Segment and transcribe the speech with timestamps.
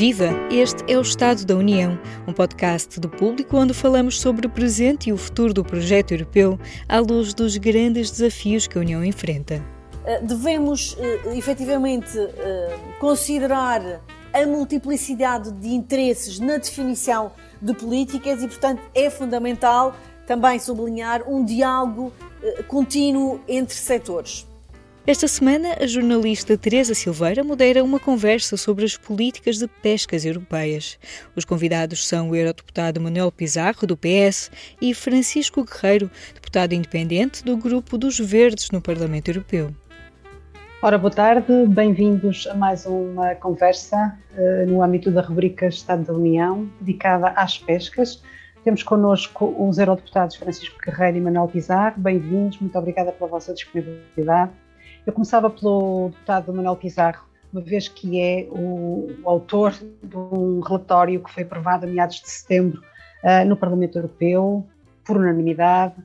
[0.00, 0.30] Viva!
[0.50, 5.10] Este é o Estado da União, um podcast do público onde falamos sobre o presente
[5.10, 9.62] e o futuro do projeto europeu à luz dos grandes desafios que a União enfrenta.
[10.06, 14.00] Eh, devemos eh, efetivamente eh, considerar
[14.32, 17.30] a multiplicidade de interesses na definição
[17.60, 19.94] de políticas e, portanto, é fundamental
[20.26, 22.10] também sublinhar um diálogo
[22.68, 24.46] contínuo entre setores.
[25.06, 30.98] Esta semana, a jornalista Teresa Silveira modera uma conversa sobre as políticas de pescas europeias.
[31.34, 37.56] Os convidados são o eurodeputado Manuel Pizarro, do PS, e Francisco Guerreiro, deputado independente do
[37.56, 39.70] Grupo dos Verdes no Parlamento Europeu.
[40.82, 46.12] Ora, boa tarde, bem-vindos a mais uma conversa uh, no âmbito da rubrica Estado da
[46.12, 48.22] União, dedicada às pescas.
[48.62, 51.98] Temos connosco os eurodeputados Francisco Guerreiro e Manuel Pizarro.
[51.98, 54.52] Bem-vindos, muito obrigada pela vossa disponibilidade.
[55.10, 60.60] Eu começava pelo deputado Manuel Pizarro, uma vez que é o, o autor de um
[60.60, 62.80] relatório que foi aprovado a meados de setembro
[63.24, 64.64] uh, no Parlamento Europeu,
[65.04, 65.96] por unanimidade,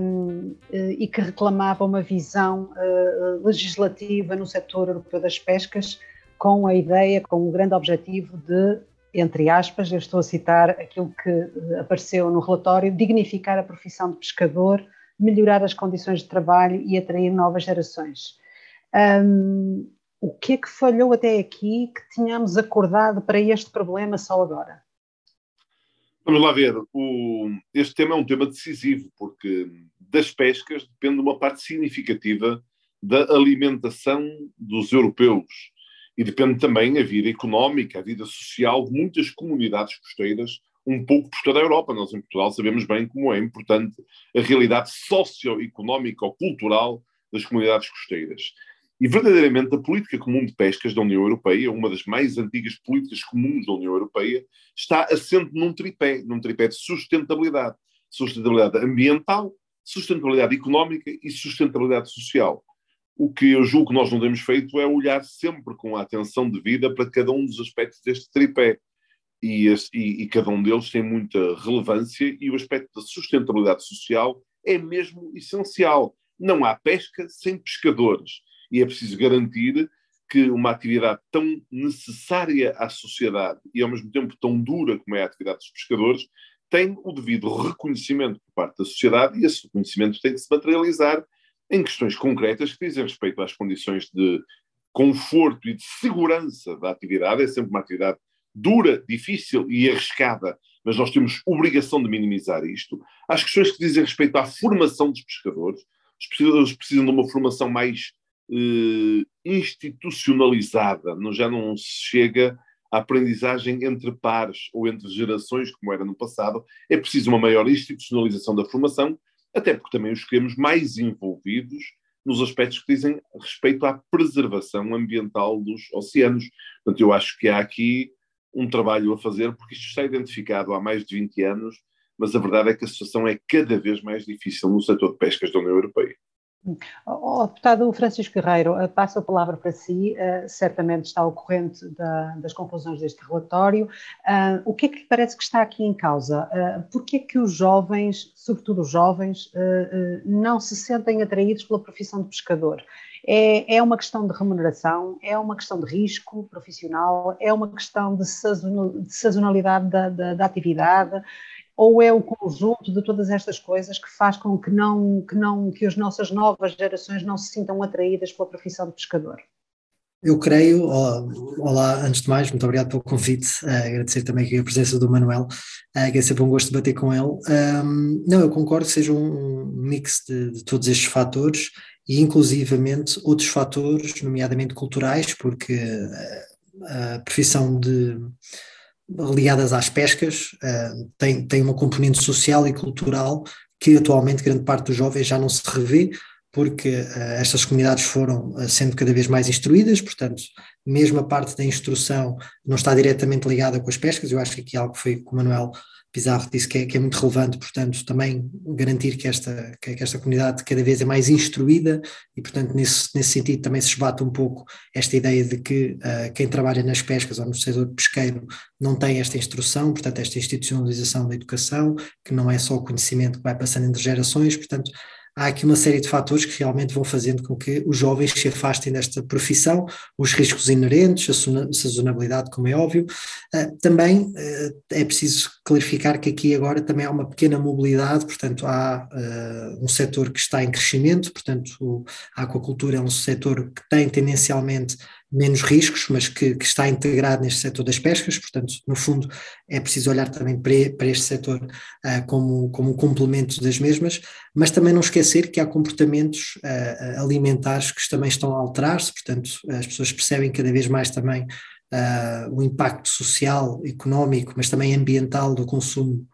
[0.00, 6.00] um, e que reclamava uma visão uh, legislativa no setor europeu das pescas,
[6.38, 8.78] com a ideia, com o grande objetivo de,
[9.12, 14.16] entre aspas, eu estou a citar aquilo que apareceu no relatório, dignificar a profissão de
[14.16, 14.82] pescador
[15.18, 18.38] melhorar as condições de trabalho e atrair novas gerações.
[18.94, 19.90] Um,
[20.20, 24.82] o que é que falhou até aqui que tínhamos acordado para este problema só agora?
[26.24, 26.74] Vamos lá ver.
[26.92, 32.62] O, este tema é um tema decisivo, porque das pescas depende uma parte significativa
[33.02, 35.44] da alimentação dos europeus
[36.16, 41.30] e depende também a vida económica, a vida social de muitas comunidades costeiras um pouco
[41.30, 41.94] por toda a Europa.
[41.94, 43.96] Nós, em Portugal, sabemos bem como é importante
[44.36, 48.42] a realidade socioeconómica ou cultural das comunidades costeiras.
[49.00, 53.24] E, verdadeiramente, a política comum de pescas da União Europeia, uma das mais antigas políticas
[53.24, 54.44] comuns da União Europeia,
[54.76, 57.76] está assente num tripé, num tripé de sustentabilidade.
[58.08, 59.52] Sustentabilidade ambiental,
[59.82, 62.64] sustentabilidade económica e sustentabilidade social.
[63.16, 66.48] O que eu julgo que nós não temos feito é olhar sempre com a atenção
[66.48, 68.78] devida para cada um dos aspectos deste tripé
[69.44, 74.42] e, e, e, cada um deles tem muita relevância e o aspecto da sustentabilidade social
[74.64, 76.16] é mesmo essencial.
[76.40, 78.40] Não há pesca sem pescadores
[78.72, 79.90] e é preciso garantir
[80.30, 85.22] que uma atividade tão necessária à sociedade e ao mesmo tempo tão dura como é
[85.22, 86.26] a atividade dos pescadores
[86.70, 91.22] tem o devido reconhecimento por parte da sociedade e esse reconhecimento tem que se materializar
[91.70, 94.42] em questões concretas que dizem respeito às condições de
[94.90, 97.42] conforto e de segurança da atividade.
[97.42, 98.18] É sempre uma atividade
[98.54, 103.00] dura, difícil e arriscada, mas nós temos obrigação de minimizar isto.
[103.28, 105.80] As questões que dizem respeito à formação dos pescadores,
[106.20, 108.12] os pescadores precisam de uma formação mais
[108.50, 112.58] eh, institucionalizada, não, já não se chega
[112.92, 116.64] à aprendizagem entre pares ou entre gerações, como era no passado.
[116.90, 119.18] É preciso uma maior institucionalização da formação,
[119.54, 121.82] até porque também os queremos mais envolvidos
[122.24, 126.48] nos aspectos que dizem respeito à preservação ambiental dos oceanos.
[126.82, 128.10] Portanto, eu acho que há aqui
[128.54, 131.76] um trabalho a fazer, porque isto está identificado há mais de 20 anos,
[132.18, 135.18] mas a verdade é que a situação é cada vez mais difícil no setor de
[135.18, 136.14] pescas da União Europeia.
[137.06, 141.86] O deputado Francisco Guerreiro, eh, passo a palavra para si, uh, certamente está ao corrente
[141.90, 143.84] da, das conclusões deste relatório.
[143.84, 146.48] Uh, o que é que lhe parece que está aqui em causa?
[146.50, 149.52] Uh, Por que é que os jovens, sobretudo os jovens,
[150.24, 152.82] não se sentem atraídos pela profissão de pescador?
[153.26, 158.14] É, é uma questão de remuneração, é uma questão de risco profissional, é uma questão
[158.14, 158.24] de,
[159.08, 161.22] sazonalidade da, da, da atividade,
[161.76, 165.72] ou é o conjunto de todas estas coisas que faz com que não que não
[165.72, 169.38] que as nossas novas gerações não se sintam atraídas pela profissão de pescador?
[170.22, 170.86] Eu creio,
[171.58, 175.10] olá, antes de mais, muito obrigado pelo convite, uh, agradecer também aqui a presença do
[175.10, 177.28] Manuel, uh, que é sempre um gosto de bater com ele.
[178.26, 181.72] Não, eu concordo que seja um mix de, de todos estes fatores
[182.08, 185.80] e inclusivamente outros fatores, nomeadamente culturais, porque
[186.82, 188.18] a profissão de
[189.08, 193.44] ligadas às pescas uh, tem, tem uma componente social e cultural
[193.78, 196.10] que atualmente grande parte dos jovens já não se revê,
[196.52, 200.42] porque uh, estas comunidades foram sendo cada vez mais instruídas, portanto,
[200.86, 204.60] mesmo a parte da instrução não está diretamente ligada com as pescas, eu acho que
[204.60, 205.70] aqui algo que foi com o Manuel
[206.14, 210.16] Pizarro disse que é, que é, muito relevante, portanto, também garantir que esta, que esta
[210.16, 212.00] comunidade cada vez é mais instruída
[212.36, 214.64] e, portanto, nesse, nesse sentido também se esbate um pouco
[214.94, 218.46] esta ideia de que uh, quem trabalha nas pescas ou no setor pesqueiro
[218.80, 223.38] não tem esta instrução, portanto, esta institucionalização da educação, que não é só o conhecimento
[223.38, 224.92] que vai passando entre gerações, portanto,
[225.36, 228.48] há aqui uma série de fatores que realmente vão fazendo com que os jovens se
[228.48, 229.86] afastem desta profissão,
[230.16, 233.06] os riscos inerentes, a sazonabilidade, como é óbvio.
[233.54, 238.66] Uh, também uh, é preciso clarificar que aqui agora também há uma pequena mobilidade, portanto,
[238.66, 242.04] há uh, um setor que está em crescimento, portanto,
[242.36, 244.96] a aquacultura é um setor que tem tendencialmente
[245.34, 249.28] menos riscos, mas que, que, está integrado neste setor das pescas, portanto, no fundo,
[249.68, 254.20] é preciso olhar também para, este setor uh, como, como um complemento das mesmas,
[254.54, 259.50] mas também não esquecer que há comportamentos uh, alimentares que também estão a alterar-se, portanto,
[259.70, 265.54] as pessoas percebem cada vez mais também uh, o impacto social, económico, mas também ambiental
[265.54, 266.26] do consumo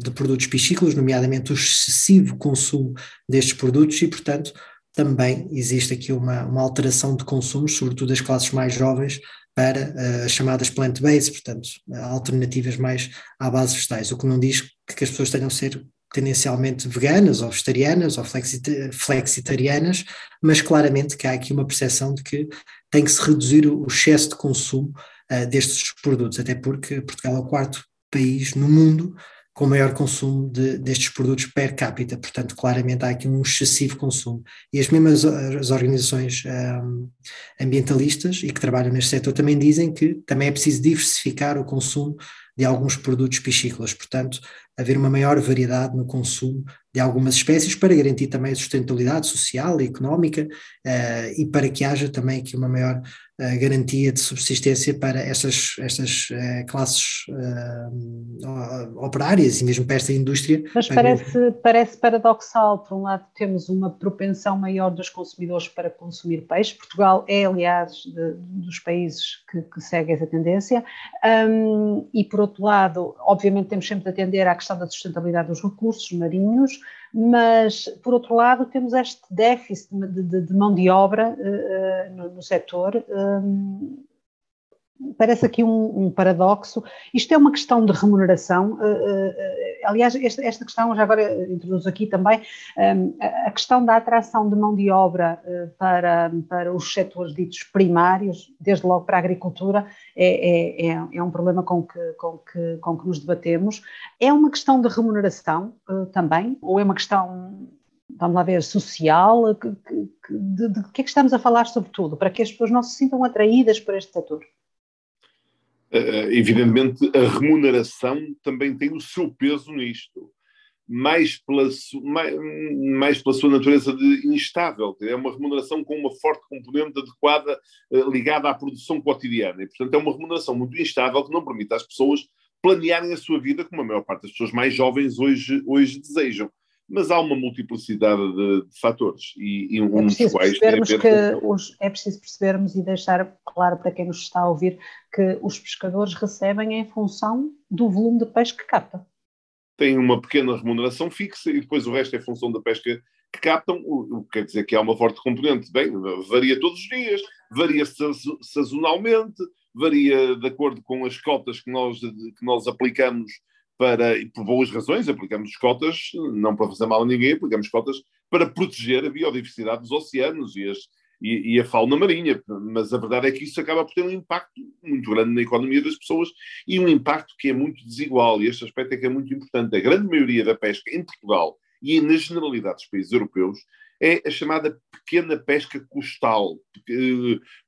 [0.00, 2.94] de produtos piscícolas, nomeadamente o excessivo consumo
[3.28, 4.52] destes produtos, e, portanto,
[4.98, 9.20] também existe aqui uma, uma alteração de consumos, sobretudo das classes mais jovens,
[9.54, 11.68] para uh, as chamadas plant-based, portanto,
[12.02, 13.08] alternativas mais
[13.38, 17.42] à base vegetais, o que não diz que as pessoas tenham de ser tendencialmente veganas
[17.42, 18.24] ou vegetarianas ou
[18.92, 20.04] flexitarianas,
[20.42, 22.48] mas claramente que há aqui uma percepção de que
[22.90, 24.92] tem que se reduzir o excesso de consumo
[25.30, 29.14] uh, destes produtos, até porque Portugal é o quarto país no mundo
[29.58, 34.40] com maior consumo de, destes produtos per capita, portanto, claramente há aqui um excessivo consumo.
[34.72, 37.08] E as mesmas as organizações um,
[37.60, 42.16] ambientalistas e que trabalham neste setor também dizem que também é preciso diversificar o consumo
[42.58, 44.40] de alguns produtos piscícolas, portanto,
[44.76, 49.80] haver uma maior variedade no consumo de algumas espécies para garantir também a sustentabilidade social
[49.80, 53.00] e económica uh, e para que haja também aqui uma maior
[53.60, 60.64] garantia de subsistência para estas, estas uh, classes uh, operárias e mesmo para esta indústria.
[60.74, 66.48] Mas parece, parece paradoxal, por um lado temos uma propensão maior dos consumidores para consumir
[66.48, 70.84] peixe, Portugal é aliás de, dos países que, que segue essa tendência,
[71.48, 75.62] um, e por outro lado, obviamente temos sempre de atender à questão da sustentabilidade dos
[75.62, 76.80] recursos marinhos,
[77.12, 82.30] mas, por outro lado, temos este déficit de, de, de mão de obra uh, no,
[82.30, 83.02] no setor.
[83.08, 84.04] Um,
[85.16, 86.82] parece aqui um, um, paradoxo.
[87.14, 88.72] Isto é uma questão de remuneração.
[88.72, 89.32] Uh, uh,
[89.84, 92.42] aliás, esta, esta, questão, já agora introduzo aqui também,
[92.76, 95.40] um, a questão da atração de mão de obra
[95.78, 99.86] para, para os setores ditos primários, desde logo para a agricultura,
[100.16, 103.82] é, é, é, é um problema com que, com, que, com que nos debatemos.
[104.20, 105.74] É uma questão de remuneração
[106.12, 107.68] também, ou é uma questão
[108.18, 109.70] vamos lá ver, social, de,
[110.30, 112.96] de, de, que é que estamos a falar sobretudo, para que as pessoas não se
[112.96, 114.40] sintam atraídas por este setor?
[115.92, 120.30] Uh, evidentemente, a remuneração também tem o seu peso nisto,
[120.86, 121.68] mais pela,
[122.02, 122.36] mais,
[122.98, 124.96] mais pela sua natureza de instável.
[125.02, 127.58] É uma remuneração com uma forte componente adequada
[127.90, 129.62] uh, ligada à produção cotidiana.
[129.62, 132.20] E, portanto, é uma remuneração muito instável que não permite às pessoas
[132.62, 136.50] planearem a sua vida como a maior parte das pessoas mais jovens hoje, hoje desejam
[136.88, 140.84] mas há uma multiplicidade de, de fatores e, e um é dos quais tem a
[140.84, 141.52] ver que com...
[141.52, 144.78] os, é preciso percebermos e deixar claro para quem nos está a ouvir
[145.12, 149.04] que os pescadores recebem em função do volume de peixe que captam.
[149.76, 153.00] Tem uma pequena remuneração fixa e depois o resto é função da pesca
[153.32, 155.70] que captam, o que quer dizer que há uma forte componente.
[155.70, 155.92] Bem,
[156.28, 157.20] varia todos os dias,
[157.50, 157.84] varia
[158.40, 159.42] sazonalmente,
[159.74, 163.30] varia de acordo com as cotas que nós, que nós aplicamos
[163.78, 167.96] para, e por boas razões, aplicamos cotas, não para fazer mal a ninguém, aplicamos cotas
[168.28, 170.78] para proteger a biodiversidade dos oceanos e, as,
[171.22, 172.42] e, e, a fauna marinha.
[172.46, 175.80] Mas a verdade é que isso acaba por ter um impacto muito grande na economia
[175.80, 176.28] das pessoas
[176.66, 178.42] e um impacto que é muito desigual.
[178.42, 179.76] E este aspecto é que é muito importante.
[179.76, 183.60] A grande maioria da pesca em Portugal e na generalidade dos países europeus
[184.00, 186.56] é a chamada pequena pesca costal,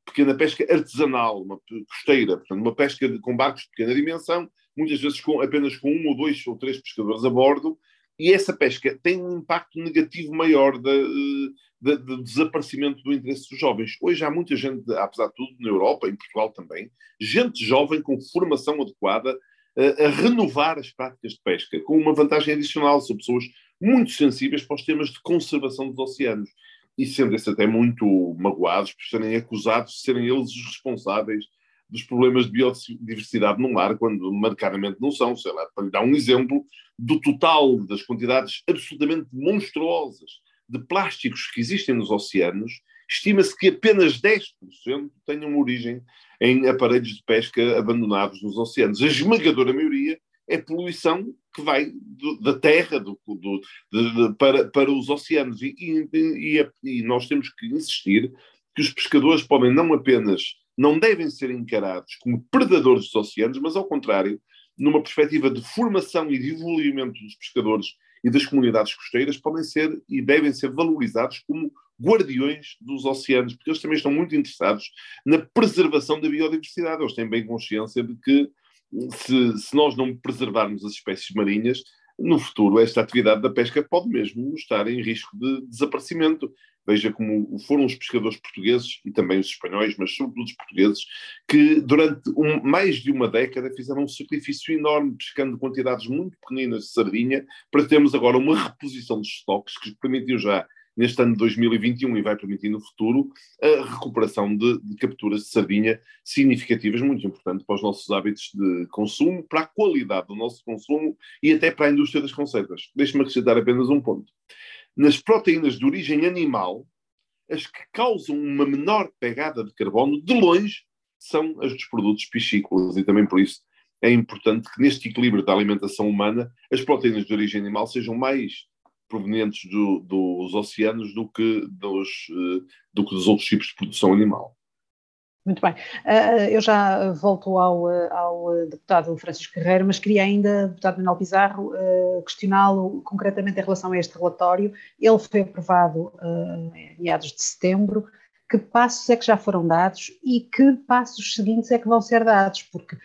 [0.07, 1.59] pequena pesca artesanal, uma
[1.89, 6.09] costeira, portanto, uma pesca com barcos de pequena dimensão, muitas vezes com, apenas com um
[6.09, 7.79] ou dois ou três pescadores a bordo,
[8.19, 13.97] e essa pesca tem um impacto negativo maior de, de, desaparecimento do interesse dos jovens.
[14.01, 18.21] Hoje há muita gente, apesar de tudo, na Europa, em Portugal também, gente jovem com
[18.21, 19.39] formação adequada
[19.77, 23.45] a, a renovar as práticas de pesca, com uma vantagem adicional, são pessoas
[23.81, 26.51] muito sensíveis para os temas de conservação dos oceanos
[26.99, 31.47] e sentem-se até muito magoados por serem acusados de serem eles os responsáveis
[31.91, 35.37] dos problemas de biodiversidade no mar, quando marcadamente não são.
[35.37, 36.65] Sei lá, para lhe dar um exemplo,
[36.99, 40.31] do total das quantidades absolutamente monstruosas
[40.69, 42.73] de plásticos que existem nos oceanos,
[43.09, 46.01] estima-se que apenas 10% tenham origem
[46.41, 49.03] em aparelhos de pesca abandonados nos oceanos.
[49.03, 50.19] A esmagadora maioria
[50.49, 53.61] é poluição que vai do, da terra do, do,
[53.93, 55.63] de, para, para os oceanos.
[55.63, 58.33] E, e, e, e nós temos que insistir
[58.75, 63.77] que os pescadores podem não apenas não devem ser encarados como predadores dos oceanos, mas
[63.77, 64.41] ao contrário,
[64.79, 67.87] numa perspectiva de formação e desenvolvimento dos pescadores
[68.25, 73.71] e das comunidades costeiras podem ser e devem ser valorizados como guardiões dos oceanos, porque
[73.71, 74.91] eles também estão muito interessados
[75.25, 77.03] na preservação da biodiversidade.
[77.03, 78.51] Eles têm bem consciência de que
[79.13, 81.83] se, se nós não preservarmos as espécies marinhas,
[82.21, 86.53] no futuro esta atividade da pesca pode mesmo estar em risco de desaparecimento.
[86.87, 91.05] Veja como foram os pescadores portugueses e também os espanhóis, mas sobretudo os portugueses,
[91.47, 96.85] que durante um, mais de uma década fizeram um sacrifício enorme, pescando quantidades muito pequeninas
[96.85, 100.67] de sardinha, para termos agora uma reposição de estoques que permitiu já
[100.97, 103.31] neste ano de 2021 e vai permitir no futuro
[103.63, 108.87] a recuperação de, de, capturas de sardinha significativas, muito importante para os nossos hábitos de
[108.89, 112.91] consumo, para a qualidade do nosso consumo e até para a indústria das conservas.
[112.95, 114.33] Deixe-me acrescentar apenas um ponto.
[114.97, 116.87] Nas proteínas de origem animal,
[117.51, 120.83] as que causam uma menor pegada de carbono, de longe,
[121.19, 123.61] são as dos produtos piscícolas e também por isso
[124.03, 128.67] é importante que neste equilíbrio da alimentação humana as proteínas de origem animal sejam mais
[129.11, 132.61] provenientes do, dos oceanos do que dos, eh,
[132.95, 134.57] do que dos outros tipos de produção animal.
[135.45, 135.73] Muito bem.
[135.73, 141.73] Uh, eu já volto ao, ao deputado Francisco Guerreiro, mas queria ainda, deputado Manuel Pizarro,
[142.27, 144.73] questioná-lo concretamente em relação a este relatório.
[145.01, 146.13] Ele foi aprovado
[146.75, 148.07] em meados de setembro.
[148.51, 152.25] Que passos é que já foram dados e que passos seguintes é que vão ser
[152.25, 152.63] dados?
[152.65, 152.97] Porque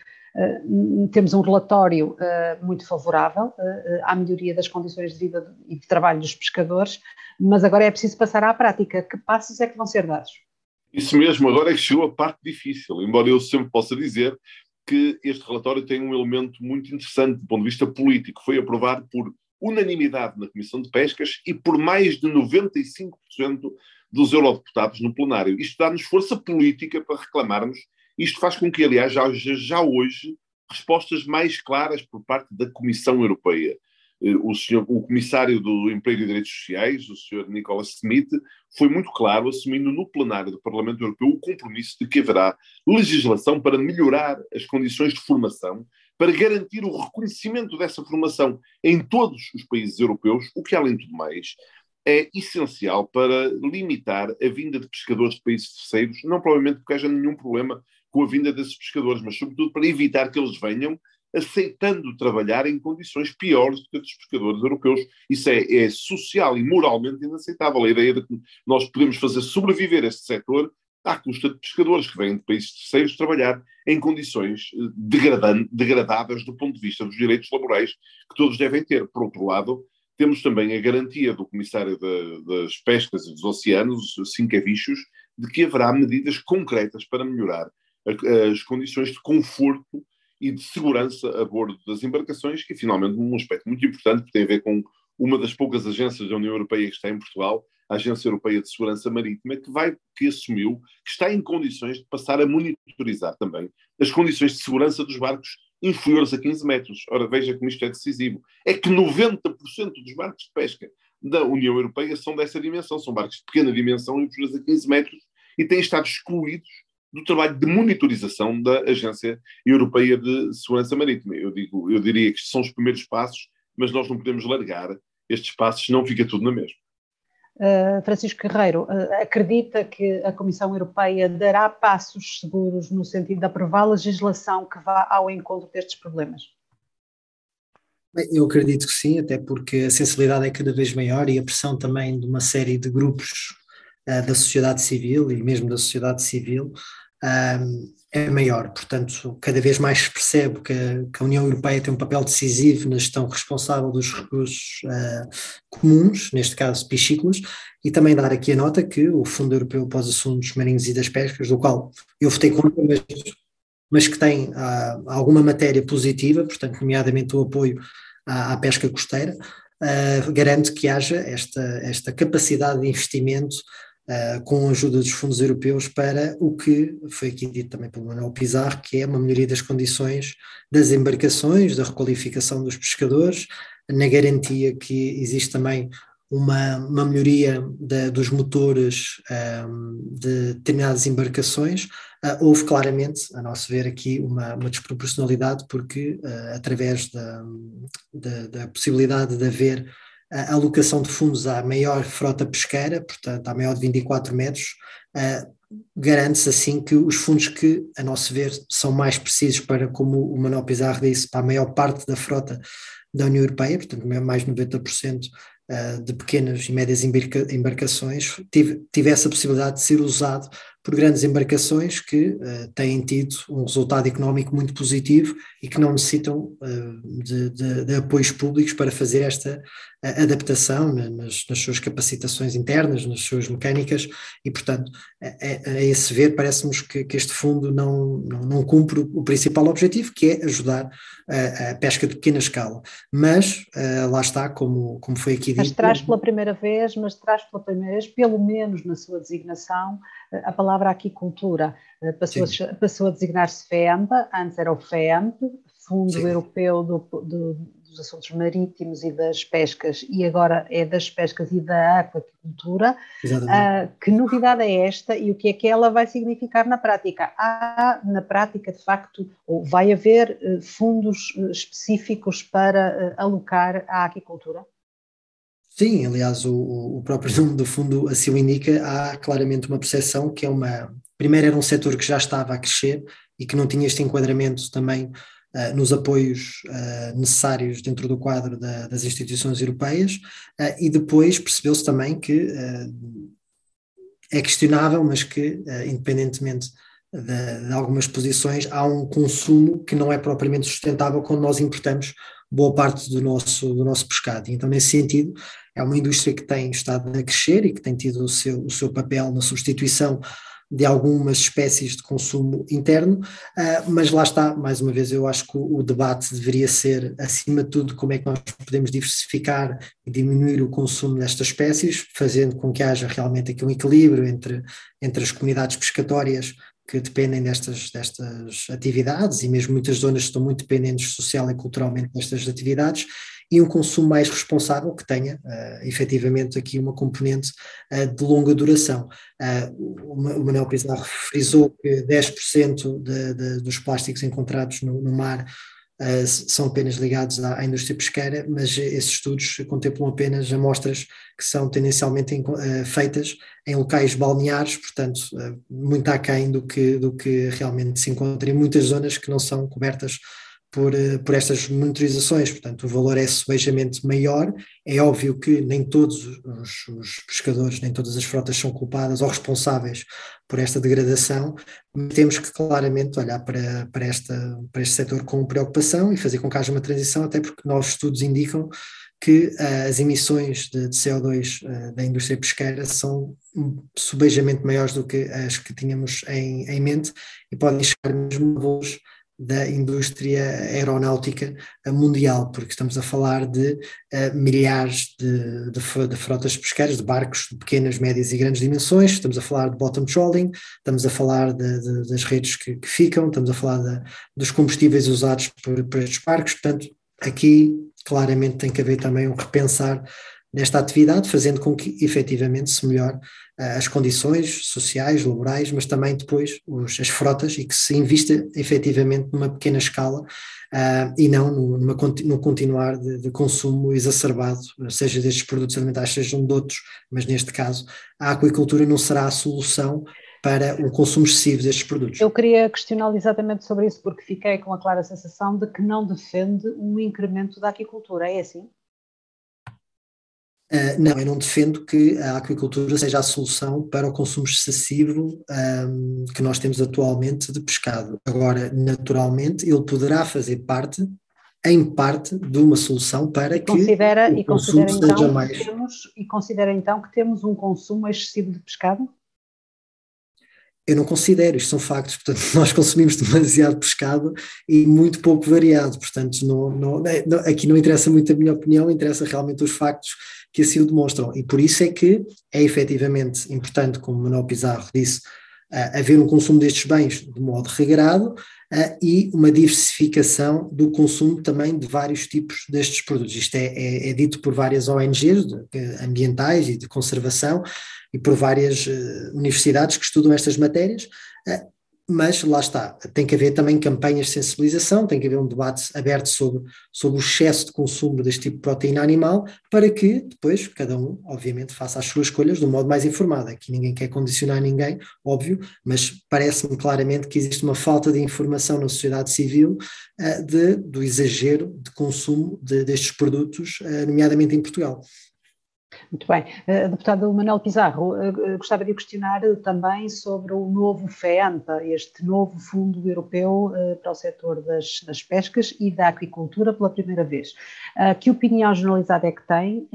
[1.12, 5.86] temos um relatório uh, muito favorável uh, à melhoria das condições de vida e de
[5.86, 7.00] trabalho dos pescadores,
[7.40, 9.02] mas agora é preciso passar à prática.
[9.02, 10.30] Que passos é que vão ser dados?
[10.92, 14.38] Isso mesmo, agora é que chegou a parte difícil, embora eu sempre possa dizer
[14.86, 18.42] que este relatório tem um elemento muito interessante do ponto de vista político.
[18.44, 23.10] Foi aprovado por unanimidade na Comissão de Pescas e por mais de 95%
[24.12, 25.58] dos eurodeputados no plenário.
[25.58, 27.78] Isto dá-nos força política para reclamarmos
[28.18, 30.36] isto faz com que, aliás, já, já hoje,
[30.70, 33.76] respostas mais claras por parte da Comissão Europeia.
[34.22, 38.28] Eh, o, senhor, o comissário do Emprego e Direitos Sociais, o senhor Nicolas Smith,
[38.76, 42.56] foi muito claro, assumindo no plenário do Parlamento Europeu o compromisso de que haverá
[42.86, 45.86] legislação para melhorar as condições de formação,
[46.18, 51.04] para garantir o reconhecimento dessa formação em todos os países europeus, o que, além de
[51.04, 51.54] tudo mais,
[52.06, 57.08] é essencial para limitar a vinda de pescadores de países terceiros, não provavelmente porque haja
[57.08, 57.84] nenhum problema
[58.16, 60.98] com a vinda desses pescadores, mas sobretudo para evitar que eles venham
[61.34, 65.00] aceitando trabalhar em condições piores do que os pescadores europeus.
[65.28, 67.84] Isso é, é, social e moralmente inaceitável.
[67.84, 70.72] A ideia de que nós podemos fazer sobreviver este setor
[71.04, 76.56] à custa de pescadores que vêm de países terceiros trabalhar em condições eh, degradáveis do
[76.56, 79.06] ponto de vista dos direitos laborais que todos devem ter.
[79.08, 79.84] Por outro lado,
[80.16, 85.00] temos também a garantia do Comissário de, das Pescas e dos Oceanos, Sincavichos,
[85.36, 87.70] de que haverá medidas concretas para melhorar
[88.52, 90.04] as condições de conforto
[90.40, 94.42] e de segurança a bordo das embarcações, que finalmente um aspecto muito importante, que tem
[94.42, 94.82] a ver com
[95.18, 98.68] uma das poucas agências da União Europeia que está em Portugal, a Agência Europeia de
[98.68, 103.70] Segurança Marítima, que vai, que assumiu que está em condições de passar a monitorizar também
[104.00, 107.04] as condições de segurança dos barcos inferiores a 15 metros.
[107.10, 108.42] Ora, veja como isto é decisivo.
[108.66, 109.40] É que 90%
[110.04, 110.90] dos barcos de pesca
[111.22, 115.22] da União Europeia são dessa dimensão, são barcos de pequena dimensão inferiores a 15 metros
[115.56, 116.68] e têm estado excluídos
[117.16, 121.34] do trabalho de monitorização da Agência Europeia de Segurança Marítima.
[121.34, 124.94] Eu, digo, eu diria que são os primeiros passos, mas nós não podemos largar
[125.26, 126.76] estes passos, senão fica tudo na mesma.
[127.56, 133.46] Uh, Francisco Guerreiro, uh, acredita que a Comissão Europeia dará passos seguros no sentido de
[133.46, 136.42] aprovar legislação que vá ao encontro destes problemas?
[138.14, 141.42] Bem, eu acredito que sim, até porque a sensibilidade é cada vez maior e a
[141.42, 143.56] pressão também de uma série de grupos
[144.06, 146.74] uh, da sociedade civil e mesmo da sociedade civil
[148.12, 148.70] é maior.
[148.70, 150.72] Portanto, cada vez mais se percebe que,
[151.18, 155.28] a União Europeia tem um papel decisivo na gestão responsável dos recursos uh,
[155.68, 157.40] comuns, neste caso piscícolas,
[157.84, 160.94] e também dar aqui a nota que o Fundo Europeu para os Assuntos Marinhos e
[160.94, 163.02] das Pescas, do qual eu votei contra, mas,
[163.90, 167.78] mas que tem uh, alguma matéria positiva, portanto, nomeadamente o apoio
[168.26, 173.56] à, à pesca costeira, uh, garante que haja esta, esta capacidade de investimento
[174.08, 178.06] uh, com a ajuda dos fundos europeus para o que foi aqui dito também pelo
[178.06, 180.34] Manuel Pizarro, que é uma melhoria das condições
[180.70, 183.46] das embarcações, da requalificação dos pescadores,
[183.88, 185.88] na garantia que existe também
[186.30, 191.84] uma, uma melhoria de, dos motores um, ehm, de determinadas embarcações,
[192.24, 197.44] uh, houve claramente, a nosso ver, aqui uma, uma desproporcionalidade, porque uh, através da,
[198.12, 199.88] da, da, possibilidade de haver
[200.32, 204.74] a alocação de fundos à maior frota pesqueira, portanto, à maior de 24 metros,
[205.96, 210.38] garante-se assim que os fundos que, a nosso ver, são mais precisos para, como o
[210.38, 212.60] Manuel Pizarro disse, para a maior parte da frota
[213.12, 215.26] da União Europeia, portanto mais de 90%
[215.70, 220.48] uh, de pequenas e médias embarcações, tive, tivesse a possibilidade de ser usado
[220.86, 225.90] por grandes embarcações que uh, têm tido um resultado económico muito positivo e que não
[225.90, 229.60] necessitam uh, de, de, de, apoios públicos para fazer esta
[230.04, 234.06] uh, adaptação nas, nas, suas capacitações internas, nas suas mecânicas,
[234.44, 239.00] e, portanto, a, a, esse ver, parece-nos que, que, este fundo não, não, não, cumpre
[239.00, 240.88] o principal objetivo, que é ajudar
[241.28, 242.80] a, a pesca de pequena escala.
[243.12, 243.64] Mas,
[244.08, 245.56] lá está, como, como foi aqui dito.
[245.56, 249.98] Mas traz pela primeira vez, mas traz pela primeira vez, pelo menos na sua designação,
[250.32, 255.36] a palavra aquicultura eh, passou, a, passou a designar-se FEAMP, antes era o FEAMP,
[255.86, 256.26] Fundo Sim.
[256.26, 261.60] Europeu do, do, dos Assuntos Marítimos e das Pescas, e agora é das pescas e
[261.60, 262.96] da aquacultura.
[263.24, 267.32] Uh, que novidade é esta e o que é que ela vai significar na prática?
[267.38, 274.04] Há, na prática, de facto, ou vai haver uh, fundos uh, específicos para alocar à
[274.04, 274.64] aquicultura?
[275.78, 280.32] Sim, aliás, o, o, próprio nome do fundo assim o indica, há claramente uma percepção
[280.32, 280.90] que é uma.
[281.18, 283.04] Primeiro, era um setor que já estava a crescer
[283.38, 288.58] e que não tinha este enquadramento também uh, nos apoios uh, necessários dentro do quadro
[288.58, 290.14] da, das instituições europeias,
[290.58, 292.48] uh, e depois percebeu-se também que
[294.32, 296.70] é questionável, mas que, independentemente
[297.12, 302.14] de, de, algumas posições, há um consumo que não é propriamente sustentável quando nós importamos
[302.50, 304.50] boa parte do nosso, do nosso pescado.
[304.50, 305.32] E então, nesse sentido,
[305.76, 308.70] é uma indústria que tem estado a crescer e que tem tido o seu, o
[308.70, 310.20] seu papel na substituição
[310.68, 315.46] de algumas espécies de consumo interno, uh, mas lá está, mais uma vez, eu acho
[315.46, 319.78] que o, o, debate deveria ser, acima de tudo, como é que nós podemos diversificar
[320.04, 324.60] e diminuir o consumo destas espécies, fazendo com que haja realmente aqui um equilíbrio entre,
[325.00, 326.52] entre as comunidades pescatórias
[326.88, 332.10] que dependem destas, destas atividades e mesmo muitas zonas estão muito dependentes social e culturalmente
[332.12, 333.06] destas atividades
[333.50, 337.52] e um consumo mais responsável que tenha uh, efetivamente aqui uma componente
[337.92, 339.08] uh, de longa duração.
[339.40, 345.46] Uh, o Manuel Pizarro frisou que 10% de, de, dos plásticos encontrados no, no mar
[345.98, 351.06] Uh, são apenas ligados à, à, indústria pesqueira, mas esses estudos contemplam apenas amostras
[351.38, 353.34] que são tendencialmente em, uh, feitas
[353.66, 358.52] em locais balneares, portanto, uh, muito aquém do que, do que realmente se encontra em
[358.52, 360.18] muitas zonas que não são cobertas
[360.70, 364.52] por, eh, por estas monitorizações, portanto o valor é subejamente maior,
[364.86, 369.28] é óbvio que nem todos os, os, pescadores, nem todas as frotas são culpadas ou
[369.28, 370.04] responsáveis
[370.48, 371.54] por esta degradação,
[371.94, 376.38] mas temos que claramente olhar para, para, esta, para este setor com preocupação e fazer
[376.38, 378.68] com que haja uma transição, até porque novos estudos indicam
[379.20, 383.34] que uh, as emissões de, de CO2 uh, eh, da indústria pesqueira são
[383.96, 387.12] subejamente maiores do que as que tínhamos em, em mente
[387.50, 388.98] e podem chegar mesmo a voos
[389.38, 391.54] da indústria aeronáutica
[391.86, 397.48] mundial, porque estamos a falar de uh, milhares de, de, de, frotas pesqueiras, de barcos
[397.50, 401.52] de pequenas, médias e grandes dimensões, estamos a falar de bottom trawling, estamos a falar
[401.52, 404.02] de, de, das redes que, que, ficam, estamos a falar
[404.34, 406.88] dos combustíveis usados por, por estes barcos, portanto,
[407.20, 407.74] aqui
[408.06, 410.02] claramente tem que haver também um repensar
[410.56, 416.16] nesta atividade, fazendo com que efetivamente se melhore uh, as condições sociais, laborais, mas também
[416.16, 421.52] depois os, as frotas e que se invista efetivamente numa pequena escala uh, e não
[421.52, 426.78] numa, no continuar de, de, consumo exacerbado, seja destes produtos alimentares, sejam de outros,
[427.12, 427.84] mas neste caso
[428.18, 430.04] a aquicultura não será a solução
[430.42, 432.20] para o consumo excessivo destes produtos.
[432.20, 436.06] Eu queria questioná-lo exatamente sobre isso, porque fiquei com a clara sensação de que não
[436.06, 438.66] defende um incremento da aquicultura, é assim?
[440.72, 445.40] Uh, não, eu não defendo que a aquicultura seja a solução para o consumo excessivo
[445.48, 448.20] um, que nós temos atualmente de pescado.
[448.26, 451.08] Agora, naturalmente, ele poderá fazer parte,
[451.64, 455.64] em parte, de uma solução para que considera, o consumo e considera, então, seja mais...
[455.64, 459.08] Temos, e considera então que temos um consumo excessivo de pescado?
[460.84, 464.32] Eu não considero, isto são factos, portanto, nós consumimos demasiado pescado
[464.68, 467.02] e muito pouco variado, portanto, não, não,
[467.44, 470.10] aqui não interessa muito a minha opinião, interessa realmente os factos
[470.56, 474.88] que assim o demonstram, e por isso é que é efetivamente importante, como Manuel Pizarro
[474.94, 475.18] disse,
[475.70, 481.42] uh, haver um consumo destes bens de modo regrado uh, e uma diversificação do consumo
[481.42, 483.36] também de vários tipos destes produtos.
[483.36, 485.58] Isto é, é, é dito por várias ONGs de,
[486.02, 487.62] ambientais e de conservação,
[488.10, 491.06] e por várias uh, universidades que estudam estas matérias,
[492.08, 495.90] mas lá está, tem que haver também campanhas de sensibilização, tem que haver um debate
[495.94, 500.68] aberto sobre, sobre o excesso de consumo deste tipo de proteína animal, para que depois
[500.68, 503.50] cada um, obviamente, faça as suas escolhas de um modo mais informado.
[503.50, 508.78] Aqui ninguém quer condicionar ninguém, óbvio, mas parece-me claramente que existe uma falta de informação
[508.78, 509.76] na sociedade civil
[510.20, 515.00] uh, de, do exagero de consumo de, destes produtos, uh, nomeadamente em Portugal.
[516.10, 516.44] Muito bem.
[516.66, 522.58] Uh, deputado Manuel Pizarro, uh, gostava de questionar também sobre o novo FEAMPA, este novo
[522.58, 523.72] Fundo Europeu
[524.02, 527.54] para o setor das, das, pescas e da aquicultura pela primeira vez.
[528.20, 529.88] que opinião generalizada é que tem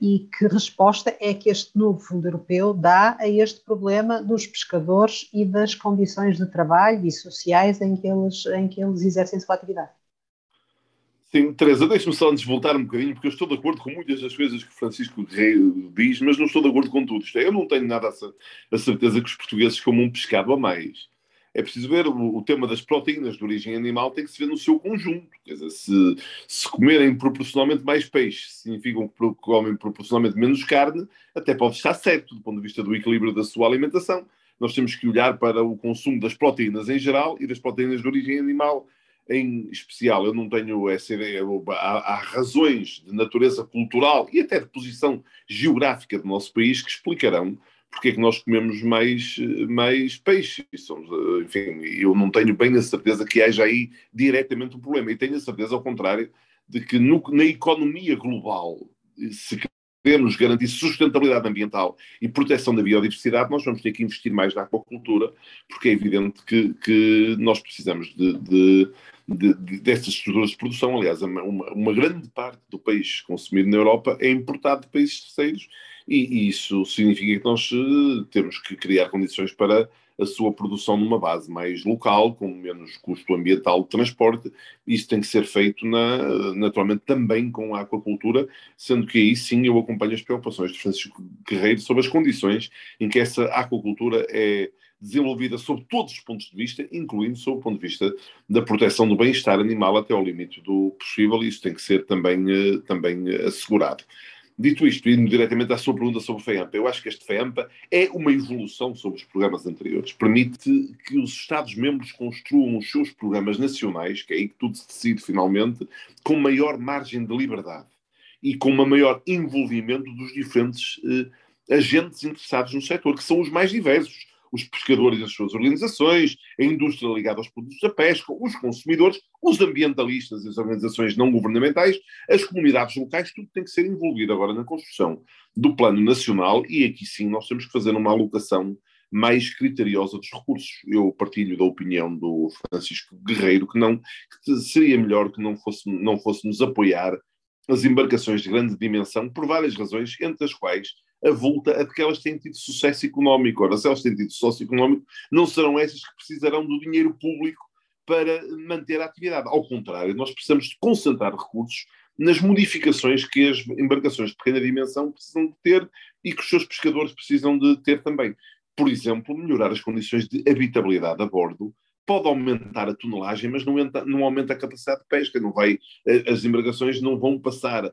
[0.00, 5.28] e que resposta é que este novo Fundo Europeu dá a este problema dos pescadores
[5.32, 9.54] e das condições de trabalho e sociais em que eles, em que eles exercem sua
[9.54, 9.90] atividade?
[11.34, 14.20] Sim, Teresa, deixe-me só antes voltar um bocadinho, porque eu estou de acordo com muitas
[14.20, 17.24] das coisas que Francisco Guerreiro diz, mas não estou de acordo com tudo.
[17.24, 20.56] Isto é, eu não tenho nada a, certeza que os portugueses comam um pescado a
[20.56, 21.08] mais.
[21.52, 24.46] É preciso ver o, o, tema das proteínas de origem animal tem que se ver
[24.46, 25.26] no seu conjunto.
[25.44, 26.16] Quer dizer, se,
[26.46, 32.36] se comerem proporcionalmente mais peixe, significam que comem proporcionalmente menos carne, até pode estar certo
[32.36, 34.24] do ponto de vista do equilíbrio da sua alimentação.
[34.60, 38.06] Nós temos que olhar para o consumo das proteínas em geral e das proteínas de
[38.06, 38.86] origem animal
[39.28, 44.60] em especial, eu não tenho essa ideia, há, há, razões de natureza cultural e até
[44.60, 47.58] de posição geográfica do nosso país que explicarão
[47.94, 49.36] porque é que nós comemos mais,
[49.68, 50.66] mais peixe.
[50.76, 51.08] Somos,
[51.42, 55.12] enfim, eu não tenho bem a certeza que haja aí diretamente um problema.
[55.12, 56.30] E tenho a certeza, ao contrário,
[56.68, 58.78] de que no, na economia global,
[59.30, 59.60] se
[60.04, 64.62] queremos garantir sustentabilidade ambiental e proteção da biodiversidade, nós vamos ter que investir mais na
[64.62, 65.32] aquacultura,
[65.66, 68.92] porque é evidente que, que nós precisamos de, de
[69.26, 70.98] de, de, estruturas de produção.
[70.98, 75.66] Aliás, uma, uma, grande parte do peixe consumido na Europa é importado de países terceiros
[76.06, 79.88] e, e isso significa que nós uh, temos que criar condições para
[80.20, 84.52] a sua produção numa base mais local, com menos custo ambiental de transporte.
[84.86, 88.46] Isso tem que ser feito na, naturalmente também com a aquacultura,
[88.76, 93.08] sendo que aí sim eu acompanho as preocupações de Francisco Guerreiro sobre as condições em
[93.08, 94.70] que essa aquacultura é
[95.04, 98.12] desenvolvida sob todos os pontos de vista, incluindo sob o ponto de vista
[98.48, 102.06] da proteção do bem-estar animal até ao limite do possível, e isso tem que ser
[102.06, 104.02] também, eh, também eh, assegurado.
[104.56, 107.68] Dito isto, indo diretamente à sua pergunta sobre o FEAMPA, eu acho que este FEAMPA
[107.90, 110.12] é uma evolução sobre os programas anteriores.
[110.12, 114.86] Permite que os Estados-membros construam os seus programas nacionais, que é aí que tudo se
[114.86, 115.88] decide finalmente,
[116.22, 117.88] com maior margem de liberdade
[118.40, 123.50] e com um maior envolvimento dos diferentes eh, agentes interessados no setor, que são os
[123.50, 128.32] mais diversos os pescadores e as suas organizações, a indústria ligada aos produtos da pesca,
[128.32, 131.98] os consumidores, os ambientalistas e as organizações não governamentais,
[132.30, 135.20] as comunidades locais, tudo tem que ser envolvido agora na construção
[135.56, 138.78] do plano nacional e aqui sim nós temos que fazer uma alocação
[139.10, 140.70] mais criteriosa dos recursos.
[140.86, 144.00] Eu partilho da opinião do Francisco Guerreiro que não
[144.44, 147.18] que seria melhor que não, fosse, não fôssemos apoiar
[147.68, 150.88] as embarcações de grande dimensão por várias razões, entre as quais
[151.24, 153.64] avulta a de que elas têm tido sucesso económico.
[153.64, 157.64] Ora, se elas têm tido sucesso económico, não serão essas que precisarão do dinheiro público
[158.06, 159.48] para manter a atividade.
[159.48, 161.86] Ao contrário, nós precisamos de concentrar recursos
[162.18, 165.90] nas modificações que as embarcações de pequena dimensão precisam de ter
[166.22, 168.36] e que os seus pescadores precisam de ter também.
[168.76, 171.74] Por exemplo, melhorar as condições de habitabilidade a bordo
[172.06, 175.40] pode aumentar a tonelagem, mas não, entra, não aumenta a capacidade de pesca.
[175.40, 177.90] Não vai, eh, as embarcações não vão passar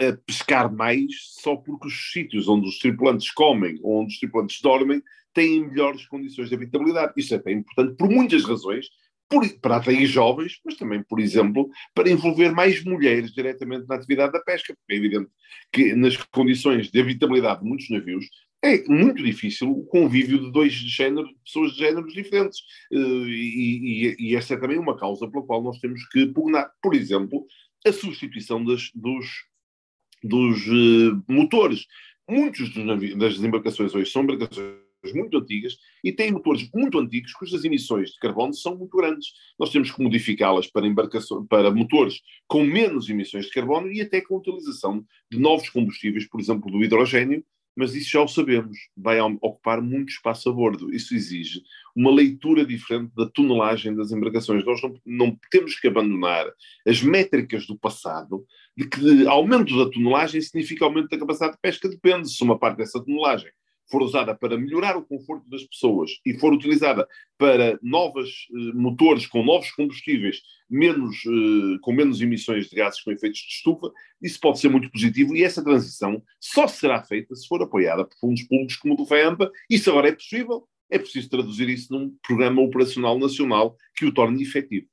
[0.00, 4.60] a pescar mais só porque os sítios onde os tripulantes comem ou onde os tripulantes
[4.60, 7.12] dormem têm melhores condições de habitabilidade.
[7.16, 8.88] Isso é bem importante por muitas razões,
[9.28, 14.32] por, para atrair jovens, mas também, por exemplo, para envolver mais mulheres diretamente na atividade
[14.32, 15.30] da pesca, porque é evidente
[15.72, 18.26] que nas condições de habitabilidade de muitos navios
[18.62, 22.60] é muito difícil o convívio de dois géneros, pessoas de géneros diferentes.
[22.92, 26.70] Eh, e, e, e esta é também uma causa pela qual nós temos que pugnar.
[26.82, 27.46] Por exemplo,
[27.86, 29.26] a substituição das, dos
[30.22, 31.86] dos uh, motores.
[32.28, 32.70] Muitos
[33.16, 34.76] das embarcações hoje são embarcações
[35.14, 39.28] muito antigas e têm motores muito antigos cujas emissões de carbono são muito grandes.
[39.58, 40.86] Nós temos que modificá-las para,
[41.48, 46.28] para motores com menos emissões de carbono e até com a utilização de novos combustíveis,
[46.28, 47.44] por exemplo, do hidrogênio,
[47.76, 50.92] mas isso já o sabemos, vai ocupar muito espaço a bordo.
[50.94, 51.62] Isso exige
[51.94, 54.64] uma leitura diferente da tonelagem das embarcações.
[54.64, 56.46] Nós não, não temos que abandonar
[56.86, 61.88] as métricas do passado, de que aumento da tonelagem significa aumento da capacidade de pesca.
[61.88, 63.50] Depende se uma parte dessa tonelagem
[63.90, 67.06] for usada para melhorar o conforto das pessoas e for utilizada
[67.38, 73.12] para novos eh, motores com novos combustíveis, menos, eh, com menos emissões de gases com
[73.12, 77.46] efeitos de estufa, isso pode ser muito positivo e essa transição só será feita se
[77.46, 79.50] for apoiada por fundos públicos como o do FEAMPA.
[79.70, 84.42] Isso agora é possível, é preciso traduzir isso num programa operacional nacional que o torne
[84.42, 84.86] efetivo.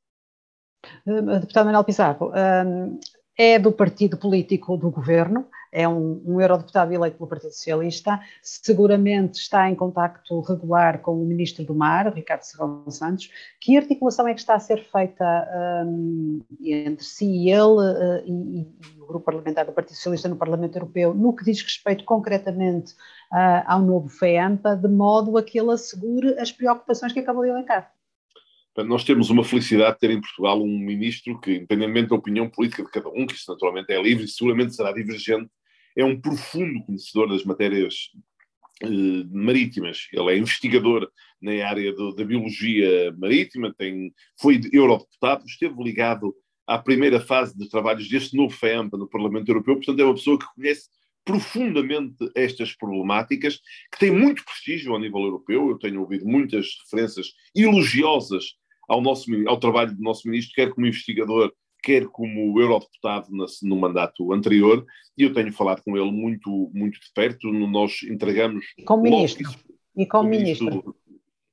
[1.05, 2.99] Deputado Manuel Pizarro, hum,
[3.37, 9.39] é do partido político do governo, é um, um, eurodeputado eleito pelo Partido Socialista, seguramente
[9.39, 13.29] está em contacto regular com o Ministro do Mar, Ricardo Serrão Santos.
[13.59, 18.61] Que articulação é que está a ser feita um, entre si e ele uh, e,
[18.61, 22.93] e, o grupo parlamentar do Partido Socialista no Parlamento Europeu no que diz respeito concretamente
[23.31, 27.49] uh, ao novo FEAMPA, de modo a que ele assegure as preocupações que acabou de
[27.49, 27.91] elencar?
[28.77, 32.83] Nós temos uma felicidade de ter em Portugal um ministro que, independentemente da opinião política
[32.83, 35.47] de cada um, que isso naturalmente é livre e seguramente será divergente,
[35.95, 38.11] é um profundo conhecedor das matérias
[38.81, 38.87] eh,
[39.31, 40.07] marítimas.
[40.11, 41.09] Ele é investigador
[41.41, 47.69] na área do, da biologia marítima, tem, foi eurodeputado, esteve ligado à primeira fase de
[47.69, 50.89] trabalhos deste novo FEAMPA no Parlamento Europeu, portanto é uma pessoa que conhece
[51.25, 53.59] profundamente estas problemáticas,
[53.91, 55.69] que tem muito prestígio ao nível europeu.
[55.69, 58.55] Eu tenho ouvido muitas referências elogiosas
[58.87, 63.27] ao, nosso, ao trabalho do nosso ministro, quer como investigador, quer como eurodeputado
[63.61, 64.85] no, mandato anterior,
[65.17, 67.51] e eu tenho falado com ele muito, muito de perto.
[67.51, 68.65] Nós entregamos.
[68.77, 69.51] E como ministro.
[69.95, 70.65] E como ministro.
[70.65, 70.95] ministro.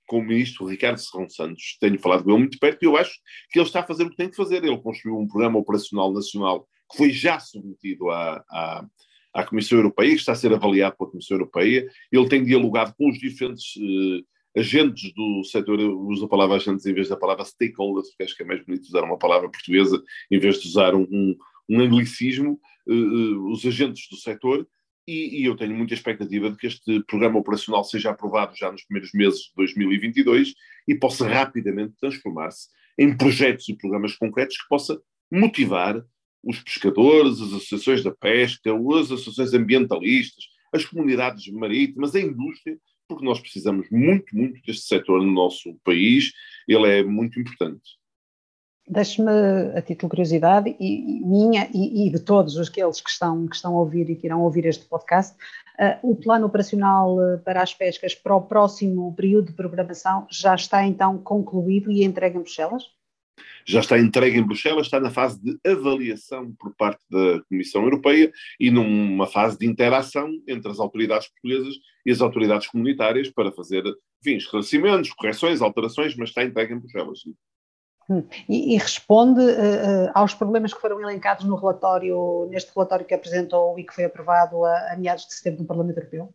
[0.07, 2.97] Com o ministro Ricardo Serrão Santos, tenho falado com ele muito de perto e eu
[2.97, 3.13] acho
[3.53, 4.65] que ele está a fazer o que tem que fazer.
[4.65, 8.87] Ele construiu um programa operacional nacional que foi já submetido à, à,
[9.33, 11.87] à Comissão Europeia, que está a ser avaliado pela Comissão Europeia.
[12.11, 14.25] Ele tem dialogado com os diferentes eh,
[14.57, 18.43] agentes do setor, uso a palavra agentes em vez da palavra stakeholders, porque acho que
[18.43, 21.37] é mais bonito usar uma palavra portuguesa em vez de usar um, um,
[21.69, 24.67] um anglicismo, uh, os agentes do setor,
[25.07, 28.85] e, e, eu tenho muita expectativa de que este programa operacional seja aprovado já nos
[28.85, 30.55] primeiros meses de 2022
[30.87, 35.01] e possa rapidamente transformar-se em projetos e programas concretos que possa
[35.33, 36.05] motivar
[36.45, 42.79] os pescadores, as associações da pesca, as associações ambientalistas, as comunidades marítimas, a indústria,
[43.11, 46.31] porque nós precisamos muito, muito deste setor no nosso país,
[46.69, 47.99] ele é muito importante.
[48.89, 49.31] Deixe-me,
[49.77, 53.77] a título de curiosidade, e, minha e, e, de todos aqueles que estão, que estão
[53.77, 55.37] a ouvir e que irão ouvir este podcast,
[55.79, 60.55] uh, o plano operacional uh, para as pescas para o próximo período de programação já
[60.55, 62.85] está então concluído e entregue em Bruxelas?
[63.67, 68.33] Já está entregue em Bruxelas, está na fase de avaliação por parte da Comissão Europeia
[68.59, 71.75] e numa fase de interação entre as autoridades portuguesas
[72.05, 73.83] e as autoridades comunitárias para fazer,
[74.21, 77.21] enfim, esclarecimentos, correções, alterações, mas está entregue em Bruxelas.
[78.09, 78.25] Hum.
[78.49, 83.79] E, e, responde uh, aos problemas que foram elencados no relatório, neste relatório que apresentou
[83.79, 86.35] e que foi aprovado a, a meados de setembro no Parlamento Europeu?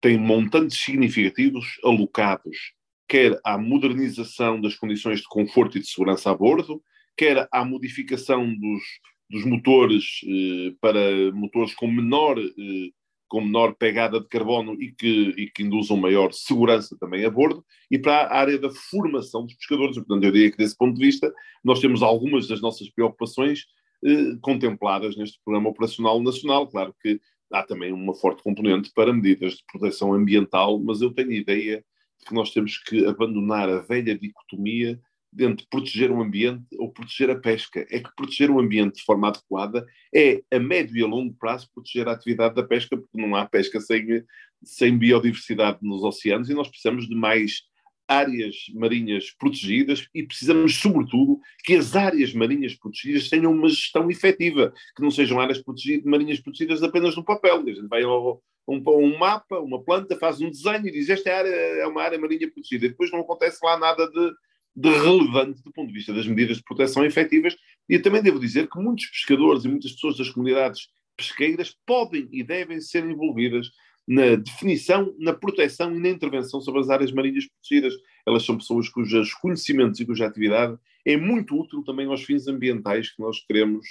[0.00, 2.72] Tem montantes significativos alocados
[3.12, 6.82] quer à modernização das condições de conforto e de segurança a bordo,
[7.14, 8.82] quer à modificação dos,
[9.28, 12.88] dos motores eh, para motores com menor, eh,
[13.28, 17.62] com menor pegada de carbono e que, e que induzam maior segurança também a bordo,
[17.90, 19.96] e para a área da formação dos pescadores.
[19.96, 21.30] Portanto, eu diria que desse ponto de vista,
[21.62, 23.66] nós temos algumas das nossas preocupações
[24.06, 26.66] eh, contempladas neste Programa Operacional Nacional.
[26.66, 27.20] Claro que
[27.52, 31.84] há também uma forte componente para medidas de proteção ambiental, mas eu tenho ideia
[32.26, 35.00] que nós temos que abandonar a velha dicotomia
[35.38, 37.86] entre proteger o ambiente ou proteger a pesca.
[37.90, 41.70] É que proteger o ambiente de forma adequada é, a médio e a longo prazo,
[41.74, 44.22] proteger a atividade da pesca, porque não há pesca sem,
[44.62, 47.62] sem biodiversidade nos oceanos e nós precisamos de mais
[48.06, 54.72] áreas marinhas protegidas e precisamos, sobretudo, que as áreas marinhas protegidas tenham uma gestão efetiva,
[54.94, 57.60] que não sejam áreas protegidas, marinhas protegidas apenas no papel.
[57.60, 61.34] A gente vai ao, um, um, mapa, uma planta, faz um desenho e diz esta
[61.34, 62.86] área é uma área marinha protegida.
[62.86, 64.30] E depois não acontece lá nada de,
[64.76, 67.56] de relevante do ponto de vista das medidas de proteção efetivas.
[67.88, 72.42] E também devo dizer que muitos pescadores e muitas pessoas das comunidades pesqueiras podem e
[72.42, 73.68] devem ser envolvidas
[74.06, 77.94] na definição, na proteção e na intervenção sobre as áreas marinhas protegidas.
[78.26, 83.10] Elas são pessoas cujos conhecimentos e cuja atividade é muito útil também aos fins ambientais
[83.10, 83.86] que nós queremos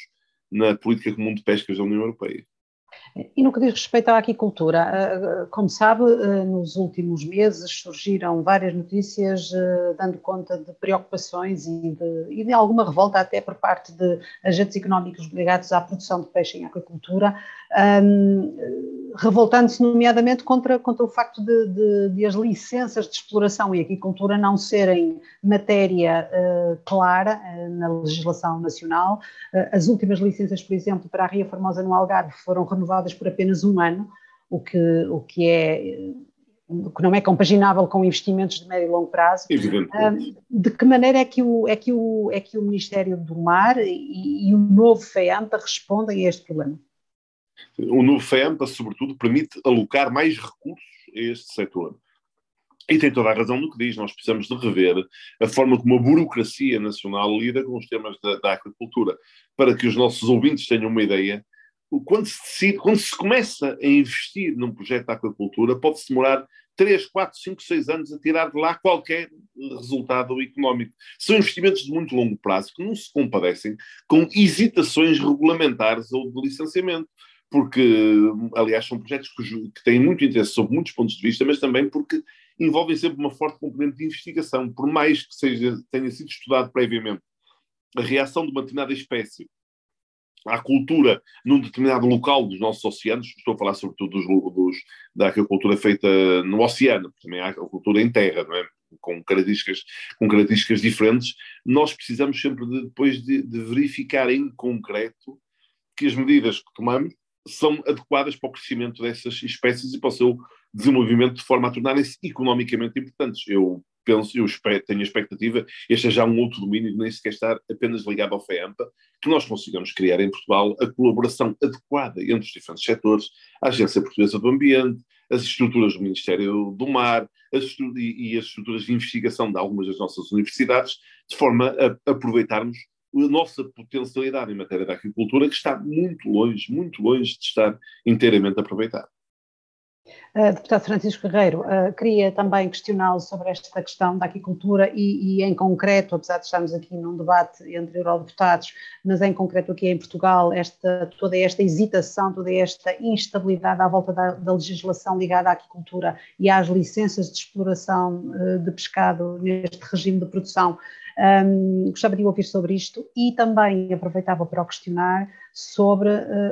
[0.50, 2.46] na política comum de pescas da União Europeia.
[3.36, 7.70] E no que diz respeito à aquicultura, eh, eh, como sabe, eh, nos últimos meses
[7.70, 9.52] surgiram várias notícias
[9.98, 14.76] dando conta de preocupações e de, e de alguma revolta até por parte de agentes
[14.78, 17.36] económicos ligados à produção de peixe em aquicultura,
[18.04, 23.82] um, revoltando-se nomeadamente contra, contra o facto de, de, de, as licenças de exploração e
[23.82, 29.20] aquicultura não serem matéria uh, clara uh, na legislação nacional.
[29.54, 33.28] Uh, as últimas licenças, por exemplo, para a Ria Formosa no Algarve foram renovadas por
[33.28, 34.10] apenas um ano,
[34.50, 36.12] o que, o que é
[36.96, 39.46] que não é compaginável com investimentos de médio e longo prazo.
[40.50, 43.78] De que maneira é que o, é que o, é que o Ministério do Mar
[43.78, 46.80] e, e o novo FEAMPA respondem a este problema?
[47.78, 51.98] O novo FEAMPA, sobretudo, permite alocar mais recursos a este setor.
[52.90, 54.96] E tem toda a razão no que diz, nós precisamos de rever
[55.42, 59.18] a forma como a burocracia nacional lida com os temas da, da aquacultura,
[59.56, 61.46] para que os nossos ouvintes tenham uma ideia.
[62.06, 66.46] Quando se, decide, quando se começa a investir num projeto de aquacultura, pode-se demorar
[66.76, 70.94] 3, 4, 5, 6 anos a tirar de lá qualquer resultado económico.
[71.20, 73.76] São investimentos de muito longo prazo que não se compadecem
[74.08, 77.10] com hesitações regulamentares ou de licenciamento
[77.52, 78.16] porque,
[78.56, 82.24] aliás, são projetos que, têm muito interesse sob muitos pontos de vista, mas também porque
[82.58, 87.22] envolvem sempre uma forte componente de investigação, por mais que seja, tenha sido estudado previamente
[87.98, 89.50] a reação de uma determinada espécie
[90.48, 94.78] à cultura num determinado local dos nossos oceanos, estou a falar sobretudo dos, dos,
[95.14, 96.08] da aquacultura feita
[96.44, 98.66] no oceano, também há aquacultura em terra, não é?
[99.00, 99.84] com características,
[100.18, 101.36] com características diferentes,
[101.66, 105.38] nós precisamos sempre de, depois de, de verificar em concreto
[105.96, 107.14] que as medidas que tomamos
[107.48, 110.38] são adequadas para o crescimento dessas espécies e para o seu
[110.74, 113.48] desenvolvimento de forma a tornarem-se economicamente importantes.
[113.48, 117.30] Eu penso, eu espero, tenho a expectativa, este é já um outro domínio, nem sequer
[117.30, 118.90] estar apenas ligado ao FEAMPA,
[119.22, 123.30] que nós consigamos criar em Portugal a colaboração adequada entre os diferentes setores,
[123.62, 128.46] a Agência Portuguesa do Ambiente, as estruturas do Ministério do Mar as, e, e, as
[128.46, 130.98] estruturas de investigação de algumas das nossas universidades,
[131.30, 132.78] de forma a aproveitarmos
[133.14, 137.78] a nossa potencialidade em matéria de agricultura, que está muito longe, muito longe de estar
[138.06, 139.08] inteiramente aproveitada.
[140.34, 145.44] Uh, deputado Francisco Guerreiro, uh, queria também questioná-lo sobre esta questão da aquicultura e, e,
[145.44, 149.98] em concreto, apesar de estarmos aqui num debate entre eurodeputados, mas em concreto aqui em
[149.98, 155.52] Portugal, esta, toda esta hesitação, toda esta instabilidade à volta da, da legislação ligada à
[155.52, 160.80] aquicultura e às licenças de exploração uh, de pescado neste regime de produção,
[161.46, 166.10] um, gostava de ouvir sobre isto e também aproveitava para o questionar sobre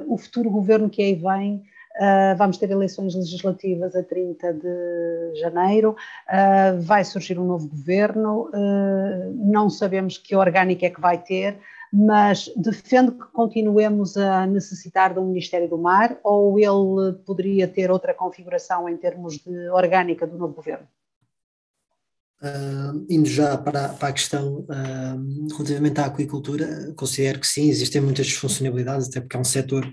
[0.07, 1.63] o futuro governo que aí vem.
[1.99, 5.97] Uh, vamos ter eleições legislativas a 30 de janeiro,
[6.29, 11.59] uh, vai surgir um novo governo, uh, não sabemos que orgânica é que vai ter,
[11.91, 17.91] mas defende que continuemos a necessitar de um Ministério do Mar ou ele poderia ter
[17.91, 20.87] outra configuração em termos de orgânica do novo governo?
[22.41, 27.99] Uh, indo já para, para a questão uh, relativamente à aquicultura, considero que sim, existem
[27.99, 29.85] muitas disfuncionalidades, até porque é um setor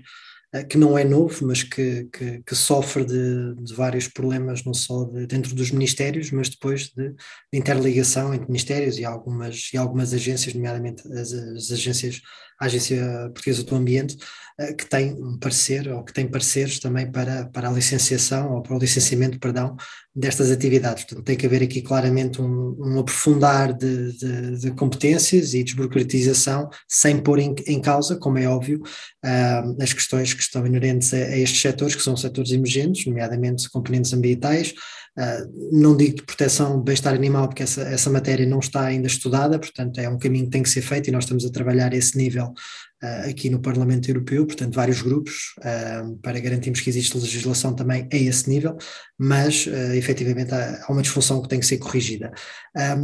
[0.53, 4.73] eh, que não é novo, mas que, que, que sofre de, de, vários problemas, não
[4.73, 7.15] só de, dentro dos ministérios, mas depois de, de,
[7.59, 12.21] interligação entre ministérios e algumas, e algumas agências, nomeadamente as, as agências,
[12.59, 14.17] Agência Portuguesa do Ambiente,
[14.59, 18.63] eh, que tem um parecer, ou que tem pareceres também para, para a licenciação, ou
[18.63, 19.75] para o licenciamento, perdão,
[20.15, 21.03] destas atividades.
[21.03, 26.69] Portanto, tem que haver aqui claramente um, um aprofundar de, de, de, competências e desburocratização,
[26.87, 28.81] sem pôr em, em causa, como é óbvio,
[29.23, 33.69] uh, as questões que estão inerentes a, a, estes setores, que são setores emergentes, nomeadamente
[33.69, 34.73] componentes ambientais.
[35.17, 39.07] Uh, não digo de proteção de bem-estar animal, porque essa, essa matéria não está ainda
[39.07, 41.91] estudada, portanto, é um caminho que tem que ser feito e nós estamos a trabalhar
[41.93, 42.53] esse nível
[43.01, 48.15] aqui no Parlamento Europeu, portanto, vários grupos, uh, para garantirmos que existe legislação também a
[48.15, 48.75] esse nível,
[49.17, 52.31] mas uh, efetivamente há, uma disfunção que tem que ser corrigida.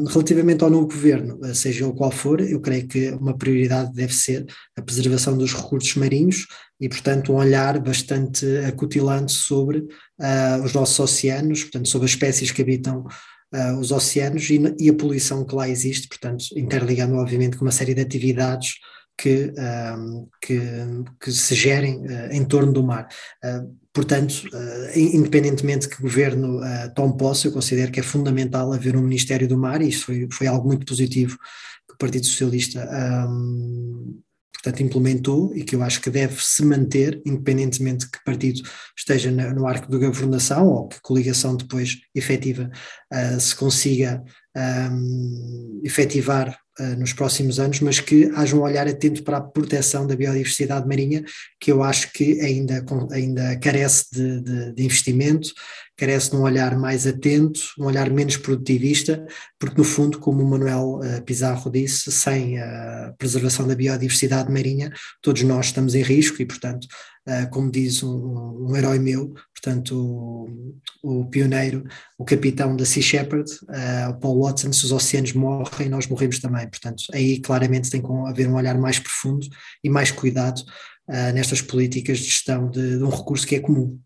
[0.07, 4.45] Relativamente ao novo governo, seja o qual for, eu creio que uma prioridade deve ser
[4.77, 6.45] a preservação dos recursos marinhos
[6.83, 12.51] e, portanto, um olhar bastante acutilante sobre uh, os nossos oceanos, portanto, sobre as espécies
[12.51, 13.05] que habitam
[13.53, 17.71] uh, os oceanos e, e, a poluição que lá existe, portanto, interligando, obviamente, com uma
[17.71, 18.75] série de atividades
[19.17, 19.53] que,
[19.97, 20.59] um, que,
[21.19, 23.07] que, se gerem uh, em torno do mar.
[23.43, 26.59] Uh, portanto, uh, independentemente de que governo
[26.95, 30.27] tome posse, eu considero que é fundamental haver um Ministério do Mar, e isso foi,
[30.31, 31.37] foi algo muito positivo
[31.87, 32.87] que o Partido Socialista
[33.29, 34.19] um,
[34.53, 38.61] portanto, implementou e que eu acho que deve se manter, independentemente de que partido
[38.97, 42.71] esteja no arco da governação ou que coligação depois efetiva
[43.39, 44.23] se consiga
[44.55, 50.05] um, efetivar uh, nos próximos anos, mas que haja um olhar atento para a proteção
[50.05, 51.23] da biodiversidade marinha,
[51.59, 55.49] que eu acho que ainda, ainda carece de, de, de investimento,
[55.97, 59.25] carece de um olhar mais atento, um olhar menos produtivista,
[59.59, 64.91] porque no fundo, como o Manuel uh, Pizarro disse, sem a preservação da biodiversidade marinha,
[65.21, 66.87] todos nós estamos em risco e, portanto,
[67.51, 69.95] como diz um, um, herói meu, portanto,
[71.01, 71.85] o, o, pioneiro,
[72.17, 76.39] o capitão da Sea Shepherd, uh, o Paul Watson, se os oceanos morrem, nós morremos
[76.39, 76.67] também.
[76.67, 79.47] Portanto, aí claramente tem que haver um olhar mais profundo
[79.83, 80.61] e mais cuidado
[81.33, 83.99] nestas políticas de gestão de, de um recurso que é comum.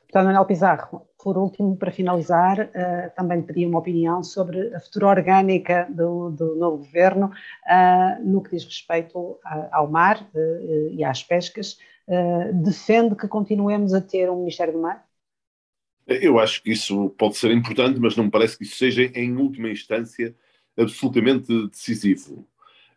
[0.00, 2.68] Deputado Manuel Pizarro, por último, para finalizar,
[3.14, 7.30] também pedi uma opinião sobre a futura orgânica do, do novo governo
[8.24, 9.38] no que diz respeito
[9.70, 10.28] ao mar
[10.90, 11.78] e às pescas.
[12.62, 15.06] Defende que continuemos a ter um Ministério do Mar?
[16.06, 19.36] Eu acho que isso pode ser importante, mas não me parece que isso seja, em
[19.36, 20.34] última instância,
[20.76, 22.46] absolutamente decisivo.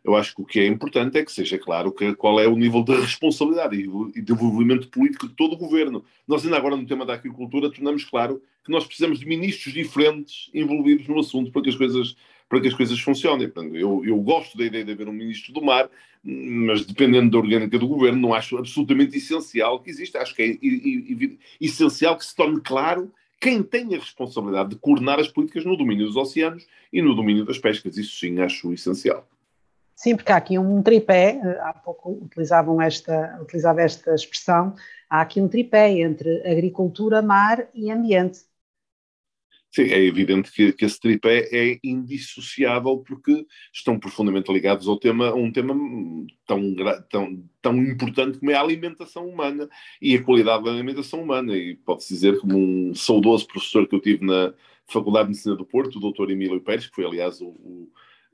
[0.02, 2.56] Eu acho que o que é importante é que seja claro que, qual é o
[2.56, 3.76] nível de responsabilidade
[4.14, 6.04] e de envolvimento político de todo o governo.
[6.28, 10.48] Nós, ainda agora, no tema da agricultura, tornamos claro que nós precisamos de ministros diferentes
[10.54, 12.16] envolvidos no assunto para que as coisas,
[12.48, 13.50] para que as coisas funcionem.
[13.74, 15.88] Eu, eu gosto da ideia de haver um ministro do mar,
[16.22, 20.20] mas dependendo da orgânica do governo, não acho absolutamente essencial que exista.
[20.20, 25.28] Acho que é essencial que se torne claro quem tem a responsabilidade de coordenar as
[25.28, 27.96] políticas no domínio dos oceanos e no domínio das pescas.
[27.96, 29.26] Isso sim acho essencial.
[29.94, 34.74] Sim, porque há aqui um tripé, há pouco utilizavam esta, utilizava esta expressão,
[35.08, 38.40] há aqui um tripé entre agricultura, mar e ambiente.
[39.76, 45.28] Sim, é evidente que, que, esse tripé é indissociável porque estão profundamente ligados ao tema,
[45.28, 45.74] a um tema
[46.46, 46.74] tão,
[47.10, 49.68] tão, tão importante como é a alimentação humana
[50.00, 51.54] e a qualidade da alimentação humana.
[51.54, 54.54] E pode-se dizer, como um saudoso professor que eu tive na
[54.86, 57.90] Faculdade de Medicina do Porto, o doutor Emílio Pérez, que foi, aliás, o, o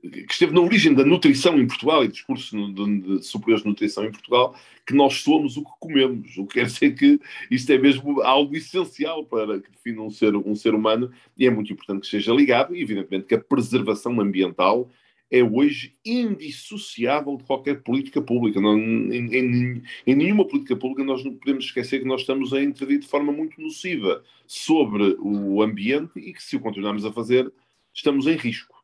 [0.09, 3.69] que esteve na origem da nutrição em Portugal e dos cursos de, de superiores de
[3.69, 4.53] nutrição em Portugal,
[4.85, 6.37] que nós somos o que comemos.
[6.37, 10.35] O que quer dizer que isto é mesmo algo essencial para que defina um ser,
[10.35, 14.19] um ser humano e é muito importante que esteja ligado e, evidentemente, que a preservação
[14.19, 14.89] ambiental
[15.31, 18.59] é hoje indissociável de qualquer política pública.
[18.59, 22.61] Não, em, em, em, nenhuma política pública nós não podemos esquecer que nós estamos a
[22.61, 27.51] intervir de forma muito nociva sobre o ambiente e que, se o continuarmos a fazer,
[27.93, 28.82] estamos em risco.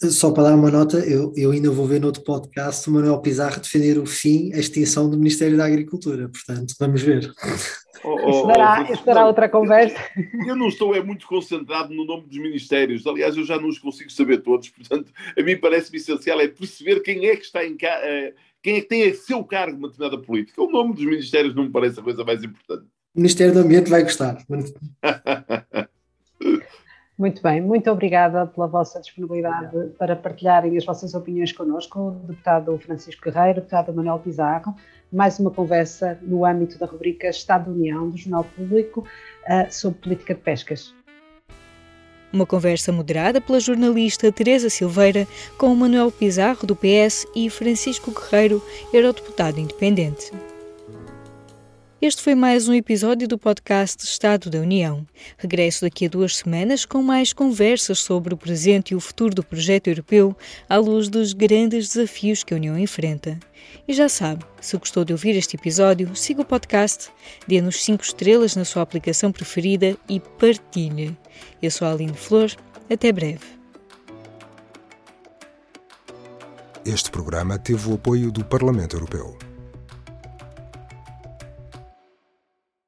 [0.00, 3.20] Só para dar uma nota, eu, eu ainda vou ver no outro podcast o Manuel
[3.20, 7.28] Pizarro defender o fim, a extinção do Ministério da Agricultura, portanto, vamos ver.
[8.04, 9.96] Oh, oh, isso dará, oh, isso dará outra conversa.
[10.16, 13.68] Eu, eu, não estou é muito concentrado no nome dos ministérios, aliás, eu já não
[13.68, 17.66] os consigo saber todos, portanto, a mim parece-me essencial é perceber quem é que está
[17.66, 20.62] em cá, eh, quem é que tem a seu cargo uma determinada política.
[20.62, 22.86] O nome dos ministérios não me parece a coisa mais importante.
[23.16, 24.38] O Ministério do Ambiente vai gostar.
[27.18, 29.96] Muito bem, muito obrigada pela vossa disponibilidade Obrigado.
[29.98, 34.72] para partilharem as vossas opiniões connosco, o deputado Francisco Guerreiro, o deputado Manuel Pizarro.
[35.12, 39.98] Mais uma conversa no âmbito da rubrica Estado da União do Jornal Público uh, sobre
[39.98, 40.94] política de pescas.
[42.32, 45.26] Uma conversa moderada pela jornalista Teresa Silveira
[45.58, 48.62] com o Manuel Pizarro, do PS, e Francisco Guerreiro,
[48.92, 50.30] eurodeputado independente.
[52.00, 55.04] Este foi mais um episódio do podcast Estado da União.
[55.36, 59.42] Regresso daqui a duas semanas com mais conversas sobre o presente e o futuro do
[59.42, 60.36] projeto europeu
[60.68, 63.36] à luz dos grandes desafios que a União enfrenta.
[63.86, 67.10] E já sabe, se gostou de ouvir este episódio, siga o podcast,
[67.48, 71.18] dê-nos 5 estrelas na sua aplicação preferida e partilhe.
[71.60, 72.52] Eu sou a Aline Flor,
[72.88, 73.44] até breve.
[76.86, 79.47] Este programa teve o apoio do Parlamento Europeu.